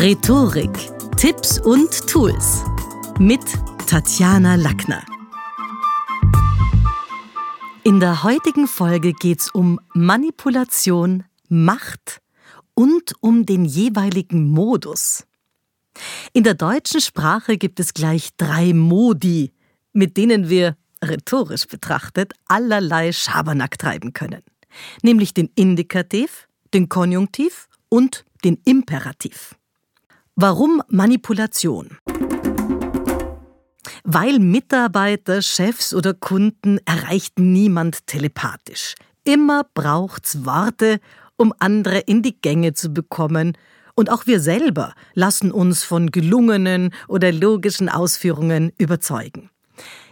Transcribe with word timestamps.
Rhetorik, 0.00 0.70
Tipps 1.16 1.58
und 1.58 1.90
Tools 2.06 2.62
mit 3.18 3.40
Tatjana 3.88 4.54
Lackner. 4.54 5.04
In 7.82 7.98
der 7.98 8.22
heutigen 8.22 8.68
Folge 8.68 9.12
geht 9.12 9.40
es 9.40 9.50
um 9.50 9.80
Manipulation, 9.94 11.24
Macht 11.48 12.20
und 12.74 13.12
um 13.18 13.44
den 13.44 13.64
jeweiligen 13.64 14.48
Modus. 14.48 15.26
In 16.32 16.44
der 16.44 16.54
deutschen 16.54 17.00
Sprache 17.00 17.58
gibt 17.58 17.80
es 17.80 17.92
gleich 17.92 18.28
drei 18.36 18.74
Modi, 18.74 19.52
mit 19.92 20.16
denen 20.16 20.48
wir, 20.48 20.76
rhetorisch 21.02 21.66
betrachtet, 21.66 22.34
allerlei 22.46 23.10
Schabernack 23.10 23.80
treiben 23.80 24.12
können. 24.12 24.44
Nämlich 25.02 25.34
den 25.34 25.50
Indikativ, 25.56 26.46
den 26.72 26.88
Konjunktiv 26.88 27.66
und 27.88 28.24
den 28.44 28.58
Imperativ. 28.64 29.57
Warum 30.40 30.80
Manipulation? 30.86 31.98
Weil 34.04 34.38
Mitarbeiter, 34.38 35.42
Chefs 35.42 35.92
oder 35.92 36.14
Kunden 36.14 36.78
erreicht 36.84 37.40
niemand 37.40 38.06
telepathisch. 38.06 38.94
Immer 39.24 39.64
braucht's 39.74 40.44
Worte, 40.44 41.00
um 41.36 41.52
andere 41.58 41.98
in 41.98 42.22
die 42.22 42.40
Gänge 42.40 42.72
zu 42.72 42.90
bekommen. 42.90 43.58
Und 43.96 44.12
auch 44.12 44.28
wir 44.28 44.38
selber 44.38 44.94
lassen 45.12 45.50
uns 45.50 45.82
von 45.82 46.12
gelungenen 46.12 46.94
oder 47.08 47.32
logischen 47.32 47.88
Ausführungen 47.88 48.70
überzeugen. 48.78 49.50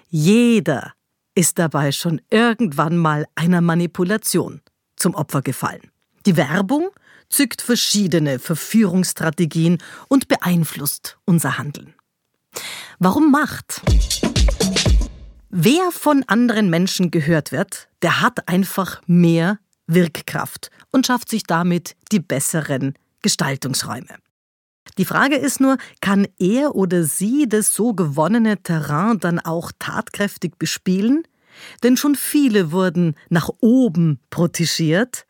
Jeder 0.09 0.95
ist 1.37 1.61
dabei 1.61 1.93
schon 1.93 2.21
irgendwann 2.30 2.97
mal 2.97 3.27
einer 3.37 3.61
Manipulation 3.61 4.61
zum 4.97 5.15
Opfer 5.15 5.43
gefallen. 5.43 5.93
Die 6.27 6.37
Werbung 6.37 6.88
zückt 7.29 7.62
verschiedene 7.62 8.39
Verführungsstrategien 8.39 9.79
und 10.09 10.29
beeinflusst 10.29 11.19
unser 11.25 11.59
Handeln. 11.59 11.95
Warum 12.99 13.30
Macht? 13.30 13.83
Wer 15.51 15.91
von 15.91 16.24
anderen 16.27 16.71
Menschen 16.71 17.10
gehört 17.10 17.52
wird, 17.52 17.88
der 18.02 18.21
hat 18.21 18.49
einfach 18.49 19.01
mehr 19.07 19.59
Wirkkraft 19.87 20.71
und 20.91 21.07
schafft 21.07 21.29
sich 21.29 21.45
damit 21.45 21.96
die 22.13 22.21
besseren 22.21 22.95
Gestaltungsräume. 23.23 24.16
Die 24.99 25.05
Frage 25.05 25.37
ist 25.37 25.61
nur, 25.61 25.79
kann 26.01 26.27
er 26.38 26.74
oder 26.74 27.05
sie 27.05 27.49
das 27.49 27.74
so 27.74 27.93
gewonnene 27.93 28.63
Terrain 28.63 29.18
dann 29.21 29.38
auch 29.38 29.73
tatkräftig 29.79 30.59
bespielen? 30.59 31.24
Denn 31.83 31.96
schon 31.96 32.15
viele 32.15 32.73
wurden 32.73 33.15
nach 33.29 33.51
oben 33.61 34.21
protegiert, 34.30 35.27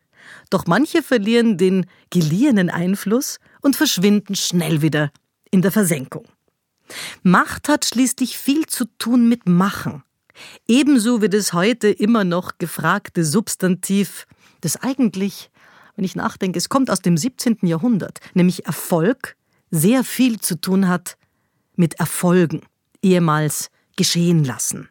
doch 0.51 0.67
manche 0.67 1.03
verlieren 1.03 1.59
den 1.59 1.87
geliehenen 2.11 2.71
Einfluss 2.71 3.39
und 3.61 3.77
verschwinden 3.77 4.35
schnell 4.35 4.83
wieder 4.83 5.11
in 5.51 5.63
der 5.63 5.73
Versenkung. 5.73 6.27
Macht 7.23 7.69
hat 7.69 7.85
schließlich 7.85 8.39
viel 8.39 8.67
zu 8.67 8.85
tun 8.99 9.29
mit 9.29 9.49
Machen. 9.49 10.03
Ebenso 10.67 11.23
wie 11.23 11.29
das 11.29 11.53
heute 11.53 11.89
immer 11.89 12.25
noch 12.25 12.59
gefragte 12.59 13.25
Substantiv, 13.25 14.27
das 14.61 14.77
eigentlich, 14.77 15.51
wenn 15.97 16.05
ich 16.05 16.17
nachdenke, 16.17 16.59
es 16.59 16.69
kommt 16.69 16.91
aus 16.91 17.01
dem 17.01 17.17
17. 17.17 17.59
Jahrhundert, 17.63 18.21
nämlich 18.35 18.67
Erfolg, 18.67 19.37
sehr 19.71 20.05
viel 20.05 20.41
zu 20.41 20.61
tun 20.61 20.89
hat 20.89 21.17
mit 21.75 21.95
Erfolgen, 21.95 22.63
ehemals 23.03 23.71
geschehen 23.97 24.45
lassen. 24.45 24.89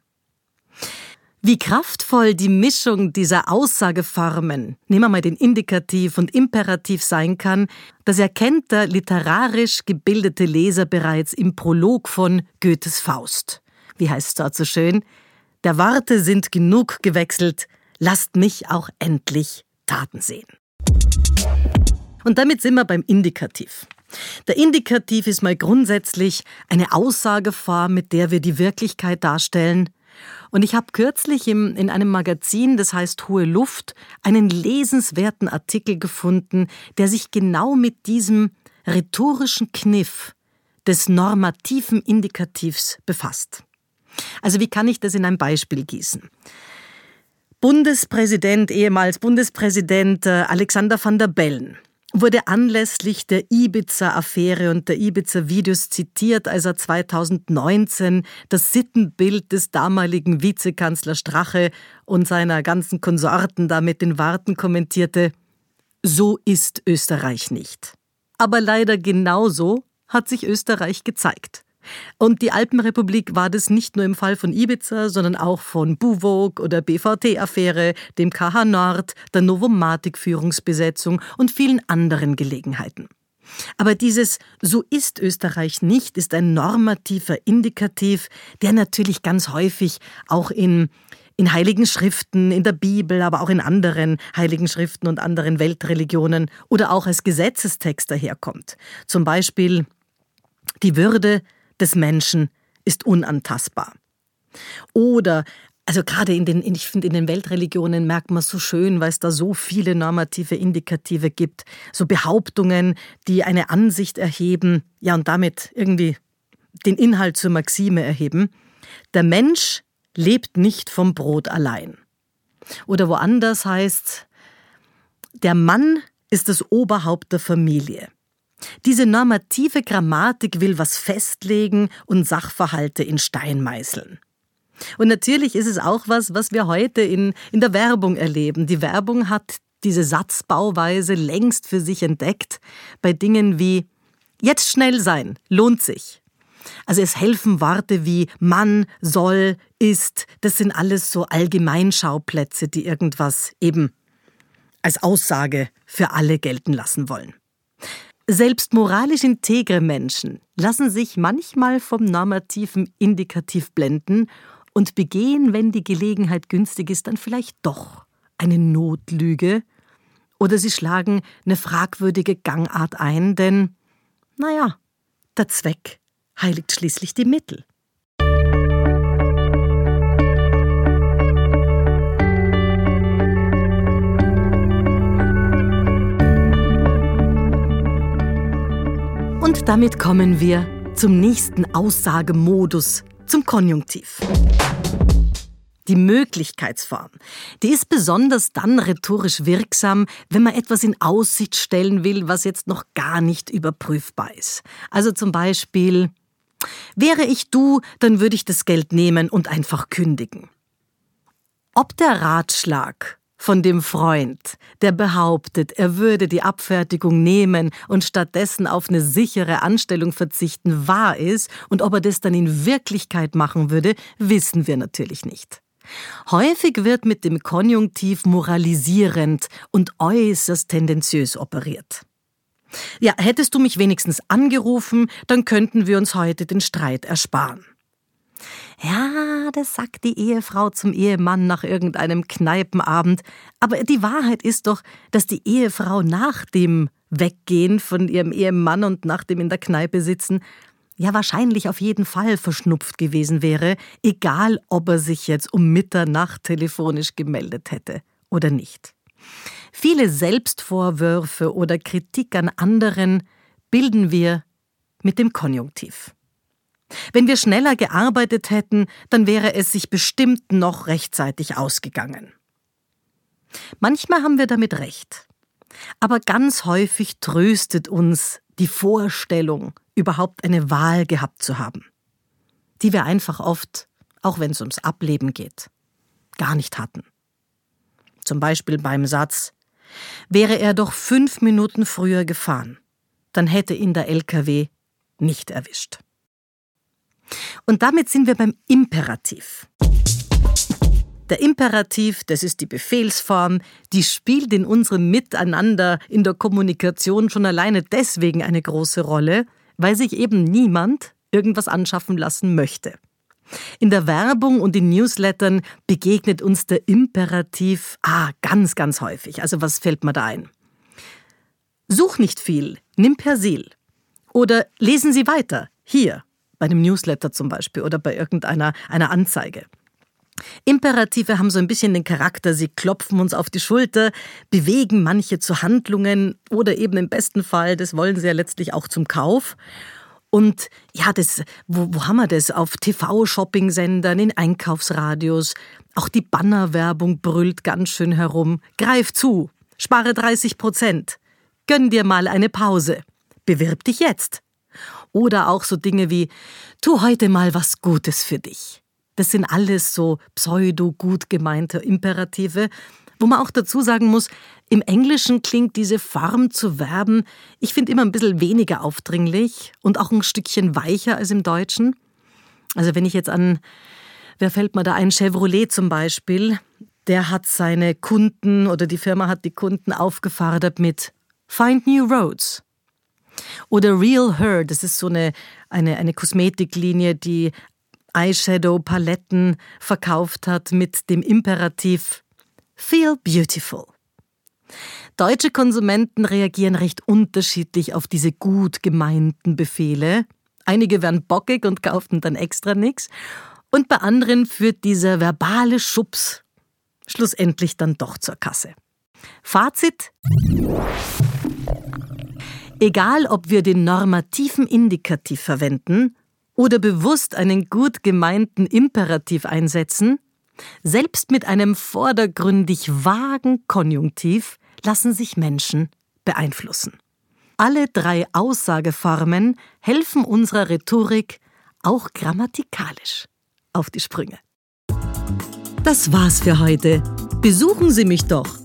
Wie 1.47 1.59
kraftvoll 1.59 2.33
die 2.33 2.49
Mischung 2.49 3.13
dieser 3.13 3.51
Aussageformen, 3.51 4.77
nehmen 4.87 5.01
wir 5.01 5.09
mal 5.09 5.21
den 5.21 5.35
Indikativ 5.35 6.17
und 6.17 6.33
Imperativ 6.33 7.03
sein 7.03 7.37
kann, 7.37 7.67
das 8.03 8.17
erkennt 8.17 8.71
der 8.71 8.87
literarisch 8.87 9.85
gebildete 9.85 10.45
Leser 10.45 10.87
bereits 10.87 11.33
im 11.33 11.55
Prolog 11.55 12.09
von 12.09 12.41
Goethes 12.61 12.99
Faust. 12.99 13.61
Wie 13.95 14.09
heißt 14.09 14.29
es 14.29 14.33
dort 14.33 14.55
so 14.55 14.65
schön? 14.65 15.05
Der 15.63 15.77
Worte 15.77 16.19
sind 16.23 16.51
genug 16.51 16.97
gewechselt, 17.03 17.67
lasst 17.99 18.35
mich 18.35 18.71
auch 18.71 18.89
endlich 18.97 19.65
Taten 19.85 20.21
sehen. 20.21 20.47
Und 22.23 22.39
damit 22.39 22.63
sind 22.63 22.73
wir 22.73 22.85
beim 22.85 23.03
Indikativ. 23.05 23.85
Der 24.47 24.57
Indikativ 24.57 25.27
ist 25.27 25.43
mal 25.43 25.55
grundsätzlich 25.55 26.43
eine 26.69 26.91
Aussageform, 26.91 27.93
mit 27.93 28.13
der 28.13 28.31
wir 28.31 28.39
die 28.39 28.57
Wirklichkeit 28.57 29.23
darstellen, 29.23 29.91
und 30.51 30.63
ich 30.63 30.75
habe 30.75 30.87
kürzlich 30.91 31.47
im, 31.47 31.75
in 31.75 31.89
einem 31.89 32.09
Magazin, 32.09 32.77
das 32.77 32.93
heißt 32.93 33.27
Hohe 33.27 33.45
Luft, 33.45 33.95
einen 34.21 34.49
lesenswerten 34.49 35.47
Artikel 35.47 35.97
gefunden, 35.99 36.67
der 36.97 37.07
sich 37.07 37.31
genau 37.31 37.75
mit 37.75 38.07
diesem 38.07 38.51
rhetorischen 38.87 39.71
Kniff 39.71 40.33
des 40.87 41.09
normativen 41.09 42.01
Indikativs 42.01 42.97
befasst. 43.05 43.63
Also 44.41 44.59
wie 44.59 44.69
kann 44.69 44.87
ich 44.87 44.99
das 44.99 45.15
in 45.15 45.25
ein 45.25 45.37
Beispiel 45.37 45.83
gießen? 45.83 46.29
Bundespräsident, 47.59 48.69
ehemals 48.69 49.19
Bundespräsident 49.19 50.25
äh, 50.25 50.45
Alexander 50.47 51.03
van 51.03 51.17
der 51.17 51.27
Bellen 51.27 51.77
wurde 52.21 52.47
anlässlich 52.47 53.27
der 53.27 53.43
Ibiza-Affäre 53.51 54.71
und 54.71 54.87
der 54.87 54.97
Ibiza-Videos 54.97 55.89
zitiert, 55.89 56.47
als 56.47 56.65
er 56.65 56.77
2019 56.77 58.23
das 58.49 58.71
Sittenbild 58.71 59.51
des 59.51 59.71
damaligen 59.71 60.41
Vizekanzler 60.41 61.15
Strache 61.15 61.71
und 62.05 62.27
seiner 62.27 62.63
ganzen 62.63 63.01
Konsorten 63.01 63.67
da 63.67 63.81
mit 63.81 64.01
den 64.01 64.17
Warten 64.17 64.55
kommentierte. 64.55 65.31
So 66.03 66.39
ist 66.45 66.83
Österreich 66.87 67.51
nicht. 67.51 67.93
Aber 68.37 68.61
leider 68.61 68.97
genauso 68.97 69.83
hat 70.07 70.29
sich 70.29 70.45
Österreich 70.45 71.03
gezeigt. 71.03 71.64
Und 72.17 72.41
die 72.41 72.51
Alpenrepublik 72.51 73.35
war 73.35 73.49
das 73.49 73.69
nicht 73.69 73.95
nur 73.95 74.05
im 74.05 74.15
Fall 74.15 74.35
von 74.35 74.53
Ibiza, 74.53 75.09
sondern 75.09 75.35
auch 75.35 75.59
von 75.61 75.97
Buwog 75.97 76.59
oder 76.59 76.81
BVT-Affäre, 76.81 77.93
dem 78.17 78.29
KH 78.29 78.65
Nord, 78.65 79.13
der 79.33 79.41
Novomatic-Führungsbesetzung 79.41 81.21
und 81.37 81.51
vielen 81.51 81.81
anderen 81.87 82.35
Gelegenheiten. 82.35 83.07
Aber 83.77 83.95
dieses 83.95 84.39
So 84.61 84.83
ist 84.89 85.19
Österreich 85.19 85.81
nicht 85.81 86.17
ist 86.17 86.33
ein 86.33 86.53
normativer 86.53 87.37
Indikativ, 87.45 88.27
der 88.61 88.73
natürlich 88.73 89.21
ganz 89.21 89.49
häufig 89.49 89.99
auch 90.27 90.51
in 90.51 90.89
in 91.37 91.51
heiligen 91.51 91.85
Schriften, 91.85 92.51
in 92.51 92.63
der 92.63 92.71
Bibel, 92.71 93.21
aber 93.21 93.41
auch 93.41 93.49
in 93.49 93.59
anderen 93.59 94.19
heiligen 94.35 94.67
Schriften 94.67 95.07
und 95.07 95.19
anderen 95.19 95.59
Weltreligionen 95.59 96.49
oder 96.69 96.91
auch 96.91 97.07
als 97.07 97.23
Gesetzestext 97.23 98.09
daherkommt. 98.09 98.77
Zum 99.05 99.25
Beispiel 99.25 99.85
die 100.81 100.95
Würde 100.95 101.41
des 101.79 101.95
Menschen 101.95 102.49
ist 102.85 103.05
unantastbar. 103.05 103.93
Oder 104.93 105.43
also 105.85 106.03
gerade 106.03 106.33
in 106.33 106.45
den, 106.45 106.63
ich 106.63 106.87
finde, 106.87 107.07
in 107.07 107.13
den 107.13 107.27
Weltreligionen 107.27 108.07
merkt 108.07 108.31
man 108.31 108.41
so 108.41 108.57
schön, 108.57 108.99
weil 108.99 109.09
es 109.09 109.19
da 109.19 109.29
so 109.29 109.53
viele 109.53 109.93
normative 109.93 110.55
Indikative 110.55 111.29
gibt, 111.29 111.63
so 111.93 112.07
Behauptungen, 112.07 112.95
die 113.27 113.43
eine 113.43 113.69
Ansicht 113.69 114.17
erheben, 114.17 114.83
ja 114.99 115.13
und 115.13 115.27
damit 115.27 115.71
irgendwie 115.75 116.17
den 116.85 116.95
Inhalt 116.95 117.37
zur 117.37 117.51
Maxime 117.51 118.01
erheben. 118.03 118.49
Der 119.13 119.23
Mensch 119.23 119.83
lebt 120.17 120.57
nicht 120.57 120.89
vom 120.89 121.13
Brot 121.13 121.47
allein. 121.47 121.97
Oder 122.87 123.07
woanders 123.07 123.65
heißt, 123.65 124.27
der 125.33 125.53
Mann 125.53 125.99
ist 126.31 126.49
das 126.49 126.71
Oberhaupt 126.71 127.31
der 127.31 127.39
Familie. 127.39 128.07
Diese 128.85 129.05
normative 129.05 129.81
Grammatik 129.81 130.61
will 130.61 130.77
was 130.77 130.97
festlegen 130.97 131.89
und 132.05 132.27
Sachverhalte 132.27 133.03
in 133.03 133.17
Stein 133.17 133.61
meißeln. 133.61 134.19
Und 134.97 135.07
natürlich 135.07 135.55
ist 135.55 135.67
es 135.67 135.77
auch 135.77 136.07
was, 136.07 136.33
was 136.33 136.51
wir 136.51 136.67
heute 136.67 137.01
in, 137.01 137.33
in 137.51 137.61
der 137.61 137.73
Werbung 137.73 138.17
erleben. 138.17 138.67
Die 138.67 138.81
Werbung 138.81 139.29
hat 139.29 139.57
diese 139.83 140.03
Satzbauweise 140.03 141.13
längst 141.13 141.67
für 141.67 141.79
sich 141.79 142.03
entdeckt 142.03 142.59
bei 143.01 143.13
Dingen 143.13 143.59
wie 143.59 143.87
jetzt 144.41 144.69
schnell 144.69 144.99
sein, 144.99 145.37
lohnt 145.49 145.81
sich. 145.81 146.21
Also 146.85 147.01
es 147.01 147.15
helfen 147.15 147.61
Worte 147.61 148.05
wie 148.05 148.27
Mann, 148.39 148.87
soll, 149.01 149.57
ist, 149.79 150.25
das 150.41 150.57
sind 150.57 150.71
alles 150.71 151.11
so 151.11 151.25
Allgemeinschauplätze, 151.25 152.67
die 152.67 152.85
irgendwas 152.85 153.53
eben 153.61 153.91
als 154.81 155.01
Aussage 155.01 155.69
für 155.85 156.11
alle 156.11 156.39
gelten 156.39 156.73
lassen 156.73 157.07
wollen. 157.07 157.33
Selbst 158.27 158.73
moralisch 158.73 159.23
integre 159.23 159.81
Menschen 159.81 160.41
lassen 160.55 160.89
sich 160.89 161.15
manchmal 161.15 161.79
vom 161.79 162.03
normativen 162.03 162.91
Indikativ 162.97 163.71
blenden 163.71 164.31
und 164.73 164.95
begehen, 164.95 165.53
wenn 165.53 165.71
die 165.71 165.83
Gelegenheit 165.83 166.49
günstig 166.49 166.89
ist, 166.89 167.05
dann 167.05 167.17
vielleicht 167.17 167.55
doch 167.61 168.05
eine 168.39 168.57
Notlüge 168.57 169.61
oder 170.39 170.57
sie 170.57 170.71
schlagen 170.71 171.21
eine 171.45 171.55
fragwürdige 171.55 172.35
Gangart 172.35 172.99
ein, 172.99 173.35
denn, 173.35 173.75
naja, 174.37 174.79
der 175.37 175.47
Zweck 175.47 175.99
heiligt 176.41 176.71
schließlich 176.71 177.13
die 177.13 177.25
Mittel. 177.25 177.63
Und 189.55 189.69
damit 189.69 189.99
kommen 189.99 190.41
wir 190.41 190.67
zum 190.95 191.21
nächsten 191.21 191.73
Aussagemodus, 191.73 193.05
zum 193.25 193.45
Konjunktiv. 193.45 194.19
Die 195.87 195.95
Möglichkeitsform, 195.95 197.11
die 197.63 197.69
ist 197.69 197.87
besonders 197.87 198.51
dann 198.51 198.79
rhetorisch 198.79 199.45
wirksam, 199.45 200.07
wenn 200.29 200.43
man 200.43 200.55
etwas 200.55 200.83
in 200.83 200.99
Aussicht 200.99 201.55
stellen 201.55 202.03
will, 202.03 202.27
was 202.27 202.43
jetzt 202.43 202.67
noch 202.67 202.83
gar 202.95 203.21
nicht 203.21 203.49
überprüfbar 203.49 204.35
ist. 204.35 204.61
Also 204.91 205.13
zum 205.13 205.31
Beispiel, 205.31 206.09
wäre 206.97 207.23
ich 207.23 207.49
du, 207.49 207.79
dann 207.99 208.19
würde 208.19 208.35
ich 208.35 208.43
das 208.43 208.65
Geld 208.65 208.91
nehmen 208.91 209.29
und 209.29 209.47
einfach 209.47 209.89
kündigen. 209.89 210.49
Ob 211.73 211.95
der 211.95 212.21
Ratschlag 212.21 213.19
von 213.37 213.61
dem 213.61 213.81
Freund, 213.81 214.55
der 214.81 214.91
behauptet, 214.91 215.73
er 215.73 215.97
würde 215.97 216.27
die 216.27 216.41
Abfertigung 216.41 217.23
nehmen 217.23 217.71
und 217.87 218.03
stattdessen 218.03 218.67
auf 218.67 218.89
eine 218.89 219.01
sichere 219.01 219.61
Anstellung 219.61 220.11
verzichten, 220.11 220.87
wahr 220.87 221.17
ist 221.17 221.49
und 221.69 221.81
ob 221.81 221.93
er 221.93 222.01
das 222.01 222.21
dann 222.21 222.33
in 222.33 222.65
Wirklichkeit 222.65 223.35
machen 223.35 223.69
würde, 223.69 223.95
wissen 224.17 224.67
wir 224.67 224.77
natürlich 224.77 225.25
nicht. 225.25 225.61
Häufig 226.31 226.83
wird 226.83 227.05
mit 227.05 227.23
dem 227.23 227.39
Konjunktiv 227.39 228.25
moralisierend 228.25 229.47
und 229.71 229.91
äußerst 229.99 230.69
tendenziös 230.69 231.37
operiert. 231.37 232.01
Ja, 232.99 233.13
hättest 233.17 233.53
du 233.53 233.59
mich 233.59 233.77
wenigstens 233.77 234.19
angerufen, 234.27 235.09
dann 235.27 235.45
könnten 235.45 235.87
wir 235.87 235.97
uns 235.97 236.15
heute 236.15 236.45
den 236.45 236.61
Streit 236.61 237.05
ersparen. 237.05 237.63
Ja, 238.81 239.49
das 239.53 239.75
sagt 239.75 240.03
die 240.03 240.19
Ehefrau 240.19 240.69
zum 240.69 240.93
Ehemann 240.93 241.47
nach 241.47 241.63
irgendeinem 241.63 242.27
Kneipenabend. 242.27 243.21
Aber 243.59 243.83
die 243.83 244.01
Wahrheit 244.01 244.43
ist 244.43 244.67
doch, 244.67 244.81
dass 245.11 245.25
die 245.25 245.41
Ehefrau 245.45 246.01
nach 246.01 246.45
dem 246.45 246.89
Weggehen 247.09 247.79
von 247.79 248.07
ihrem 248.07 248.31
Ehemann 248.31 248.83
und 248.83 249.05
nach 249.05 249.23
dem 249.23 249.39
in 249.39 249.49
der 249.49 249.57
Kneipe 249.57 250.01
sitzen, 250.01 250.41
ja 250.97 251.13
wahrscheinlich 251.13 251.69
auf 251.69 251.81
jeden 251.81 252.05
Fall 252.05 252.37
verschnupft 252.37 252.97
gewesen 252.97 253.41
wäre, 253.41 253.75
egal 254.03 254.59
ob 254.69 254.89
er 254.89 254.99
sich 254.99 255.27
jetzt 255.27 255.53
um 255.53 255.71
Mitternacht 255.71 256.43
telefonisch 256.43 257.15
gemeldet 257.15 257.71
hätte 257.71 258.01
oder 258.29 258.49
nicht. 258.49 258.93
Viele 259.71 260.09
Selbstvorwürfe 260.09 261.53
oder 261.53 261.77
Kritik 261.77 262.35
an 262.35 262.49
anderen 262.55 263.23
bilden 263.71 264.11
wir 264.11 264.43
mit 265.03 265.19
dem 265.19 265.33
Konjunktiv. 265.33 266.14
Wenn 267.13 267.27
wir 267.27 267.37
schneller 267.37 267.75
gearbeitet 267.75 268.49
hätten, 268.49 268.85
dann 269.09 269.27
wäre 269.27 269.53
es 269.53 269.71
sich 269.71 269.89
bestimmt 269.89 270.51
noch 270.51 270.87
rechtzeitig 270.87 271.57
ausgegangen. 271.57 272.33
Manchmal 273.79 274.21
haben 274.21 274.37
wir 274.37 274.47
damit 274.47 274.79
recht. 274.79 275.27
Aber 275.99 276.19
ganz 276.19 276.65
häufig 276.65 277.19
tröstet 277.19 277.87
uns 277.87 278.39
die 278.59 278.67
Vorstellung, 278.67 279.73
überhaupt 279.95 280.43
eine 280.43 280.69
Wahl 280.69 281.05
gehabt 281.05 281.43
zu 281.43 281.57
haben, 281.57 281.85
die 282.81 282.93
wir 282.93 283.05
einfach 283.05 283.39
oft, 283.39 283.87
auch 284.21 284.39
wenn 284.39 284.51
es 284.51 284.61
ums 284.61 284.79
Ableben 284.79 285.33
geht, 285.33 285.69
gar 286.37 286.55
nicht 286.55 286.77
hatten. 286.77 287.03
Zum 288.23 288.39
Beispiel 288.39 288.77
beim 288.77 289.05
Satz, 289.05 289.53
wäre 290.29 290.57
er 290.59 290.73
doch 290.73 290.93
fünf 290.93 291.41
Minuten 291.41 291.85
früher 291.85 292.25
gefahren, 292.25 292.79
dann 293.33 293.47
hätte 293.47 293.73
ihn 293.73 293.93
der 293.93 294.07
LKW 294.07 294.67
nicht 295.19 295.51
erwischt. 295.51 295.99
Und 297.67 297.81
damit 297.81 298.09
sind 298.09 298.27
wir 298.27 298.35
beim 298.35 298.53
Imperativ. 298.67 299.67
Der 301.29 301.41
Imperativ, 301.41 302.23
das 302.23 302.43
ist 302.43 302.61
die 302.61 302.67
Befehlsform, 302.67 303.59
die 303.91 304.03
spielt 304.03 304.53
in 304.53 304.65
unserem 304.65 305.09
Miteinander 305.09 305.97
in 306.07 306.23
der 306.23 306.35
Kommunikation 306.35 307.31
schon 307.31 307.47
alleine 307.47 307.81
deswegen 307.81 308.43
eine 308.43 308.61
große 308.61 309.01
Rolle, 309.01 309.47
weil 309.77 309.95
sich 309.95 310.13
eben 310.13 310.43
niemand 310.43 311.15
irgendwas 311.31 311.67
anschaffen 311.67 312.17
lassen 312.17 312.53
möchte. 312.53 312.99
In 313.79 313.89
der 313.89 314.05
Werbung 314.05 314.61
und 314.61 314.75
in 314.75 314.89
Newslettern 314.89 315.61
begegnet 315.87 316.43
uns 316.43 316.67
der 316.67 316.87
Imperativ 316.87 317.97
ah, 318.03 318.29
ganz, 318.41 318.75
ganz 318.75 319.01
häufig. 319.01 319.41
Also 319.41 319.61
was 319.61 319.79
fällt 319.79 320.03
mir 320.03 320.13
da 320.13 320.25
ein? 320.25 320.49
Such 321.87 322.19
nicht 322.19 322.39
viel, 322.39 322.77
nimm 322.95 323.15
Persil. 323.15 323.71
Oder 324.33 324.67
lesen 324.77 325.13
Sie 325.13 325.25
weiter, 325.25 325.69
hier 325.83 326.23
bei 326.65 326.71
einem 326.71 326.81
Newsletter 326.81 327.31
zum 327.31 327.47
Beispiel 327.47 327.83
oder 327.83 327.99
bei 327.99 328.15
irgendeiner 328.15 328.73
einer 328.89 329.11
Anzeige. 329.11 329.65
Imperative 330.65 331.37
haben 331.37 331.51
so 331.51 331.59
ein 331.59 331.67
bisschen 331.67 331.93
den 331.93 332.03
Charakter, 332.03 332.53
sie 332.55 332.67
klopfen 332.67 333.19
uns 333.19 333.33
auf 333.33 333.49
die 333.49 333.59
Schulter, 333.59 334.11
bewegen 334.49 335.03
manche 335.03 335.37
zu 335.39 335.61
Handlungen 335.61 336.39
oder 336.49 336.77
eben 336.77 336.97
im 336.97 337.07
besten 337.07 337.43
Fall, 337.43 337.77
das 337.77 337.95
wollen 337.95 338.15
sie 338.15 338.27
ja 338.27 338.33
letztlich 338.33 338.73
auch 338.73 338.87
zum 338.87 339.07
Kauf. 339.07 339.55
Und 340.31 340.69
ja, 340.93 341.13
das, 341.13 341.43
wo, 341.67 341.87
wo 341.91 342.07
haben 342.07 342.17
wir 342.17 342.27
das? 342.27 342.51
Auf 342.51 342.75
TV-Shopping-Sendern, 342.77 344.19
in 344.19 344.35
Einkaufsradios. 344.35 345.53
Auch 345.93 346.09
die 346.09 346.21
Bannerwerbung 346.21 347.21
brüllt 347.21 347.63
ganz 347.63 347.89
schön 347.89 348.11
herum. 348.11 348.59
Greif 348.77 349.13
zu, 349.13 349.49
spare 349.77 350.13
30 350.13 350.57
Prozent. 350.57 351.17
Gönn 351.67 351.89
dir 351.89 352.03
mal 352.03 352.27
eine 352.27 352.49
Pause. 352.49 353.01
Bewirb 353.45 353.85
dich 353.85 353.99
jetzt. 353.99 354.41
Oder 355.15 355.47
auch 355.47 355.63
so 355.63 355.77
Dinge 355.77 356.09
wie, 356.09 356.27
tu 356.81 357.01
heute 357.01 357.29
mal 357.29 357.53
was 357.53 357.79
Gutes 357.79 358.21
für 358.21 358.37
dich. 358.37 358.81
Das 359.15 359.31
sind 359.31 359.45
alles 359.45 359.95
so 359.95 360.17
pseudo-gut 360.35 361.29
gemeinte 361.29 361.77
Imperative, 361.77 362.67
wo 363.17 363.25
man 363.25 363.39
auch 363.39 363.49
dazu 363.49 363.79
sagen 363.79 364.07
muss, 364.07 364.27
im 364.69 364.81
Englischen 364.81 365.41
klingt 365.41 365.77
diese 365.77 365.99
Form 365.99 366.51
zu 366.51 366.79
werben, 366.79 367.23
ich 367.61 367.73
finde 367.73 367.93
immer 367.93 368.01
ein 368.01 368.11
bisschen 368.11 368.41
weniger 368.41 368.83
aufdringlich 368.83 369.71
und 369.81 370.01
auch 370.01 370.11
ein 370.11 370.21
Stückchen 370.21 370.75
weicher 370.75 371.15
als 371.15 371.31
im 371.31 371.43
Deutschen. 371.43 371.95
Also 372.75 372.93
wenn 372.93 373.05
ich 373.05 373.13
jetzt 373.13 373.29
an, 373.29 373.59
wer 374.37 374.51
fällt 374.51 374.75
mir 374.75 374.83
da 374.83 374.95
ein, 374.95 375.11
Chevrolet 375.11 375.71
zum 375.71 375.87
Beispiel, 375.87 376.59
der 377.07 377.29
hat 377.29 377.45
seine 377.45 377.95
Kunden 377.95 378.67
oder 378.67 378.85
die 378.85 378.97
Firma 378.97 379.29
hat 379.29 379.45
die 379.45 379.51
Kunden 379.51 379.93
aufgefordert 379.93 380.77
mit 380.77 381.13
Find 381.47 381.87
New 381.87 382.03
Roads. 382.03 382.64
Oder 383.69 383.99
Real 383.99 384.37
Her, 384.37 384.65
das 384.65 384.83
ist 384.83 384.97
so 384.97 385.07
eine, 385.07 385.33
eine, 385.69 385.97
eine 385.97 386.13
Kosmetiklinie, 386.13 387.15
die 387.15 387.51
Eyeshadow-Paletten 388.13 389.57
verkauft 389.79 390.47
hat 390.47 390.71
mit 390.71 391.09
dem 391.09 391.21
Imperativ 391.21 392.23
Feel 392.75 393.17
Beautiful. 393.23 393.85
Deutsche 395.17 395.51
Konsumenten 395.51 396.25
reagieren 396.25 396.75
recht 396.75 397.07
unterschiedlich 397.07 397.93
auf 397.93 398.07
diese 398.07 398.31
gut 398.31 398.83
gemeinten 398.83 399.55
Befehle. 399.55 400.25
Einige 400.65 401.01
werden 401.01 401.25
bockig 401.25 401.65
und 401.65 401.83
kaufen 401.83 402.21
dann 402.21 402.35
extra 402.35 402.73
nichts. 402.73 403.09
Und 403.71 403.87
bei 403.87 403.97
anderen 403.97 404.45
führt 404.45 404.83
dieser 404.83 405.19
verbale 405.19 405.79
Schubs 405.79 406.43
schlussendlich 407.07 407.77
dann 407.77 407.95
doch 407.95 408.17
zur 408.17 408.35
Kasse. 408.35 408.73
Fazit. 409.43 410.11
Egal, 412.79 413.25
ob 413.27 413.49
wir 413.49 413.63
den 413.63 413.83
normativen 413.85 414.67
Indikativ 414.67 415.39
verwenden 415.39 416.15
oder 416.55 416.77
bewusst 416.77 417.35
einen 417.35 417.69
gut 417.69 418.03
gemeinten 418.03 418.65
Imperativ 418.65 419.45
einsetzen, 419.45 420.19
selbst 420.83 421.31
mit 421.31 421.45
einem 421.45 421.75
vordergründig 421.75 422.89
vagen 423.05 423.63
Konjunktiv 423.67 424.57
lassen 424.83 425.13
sich 425.13 425.37
Menschen 425.37 425.89
beeinflussen. 426.25 426.93
Alle 427.57 427.87
drei 427.87 428.25
Aussageformen 428.33 429.57
helfen 429.79 430.25
unserer 430.25 430.69
Rhetorik 430.69 431.39
auch 431.81 432.09
grammatikalisch 432.13 433.25
auf 433.71 433.89
die 433.89 434.01
Sprünge. 434.01 434.37
Das 435.83 436.11
war's 436.11 436.41
für 436.41 436.59
heute. 436.59 437.01
Besuchen 437.41 437.91
Sie 437.91 438.05
mich 438.05 438.25
doch 438.25 438.64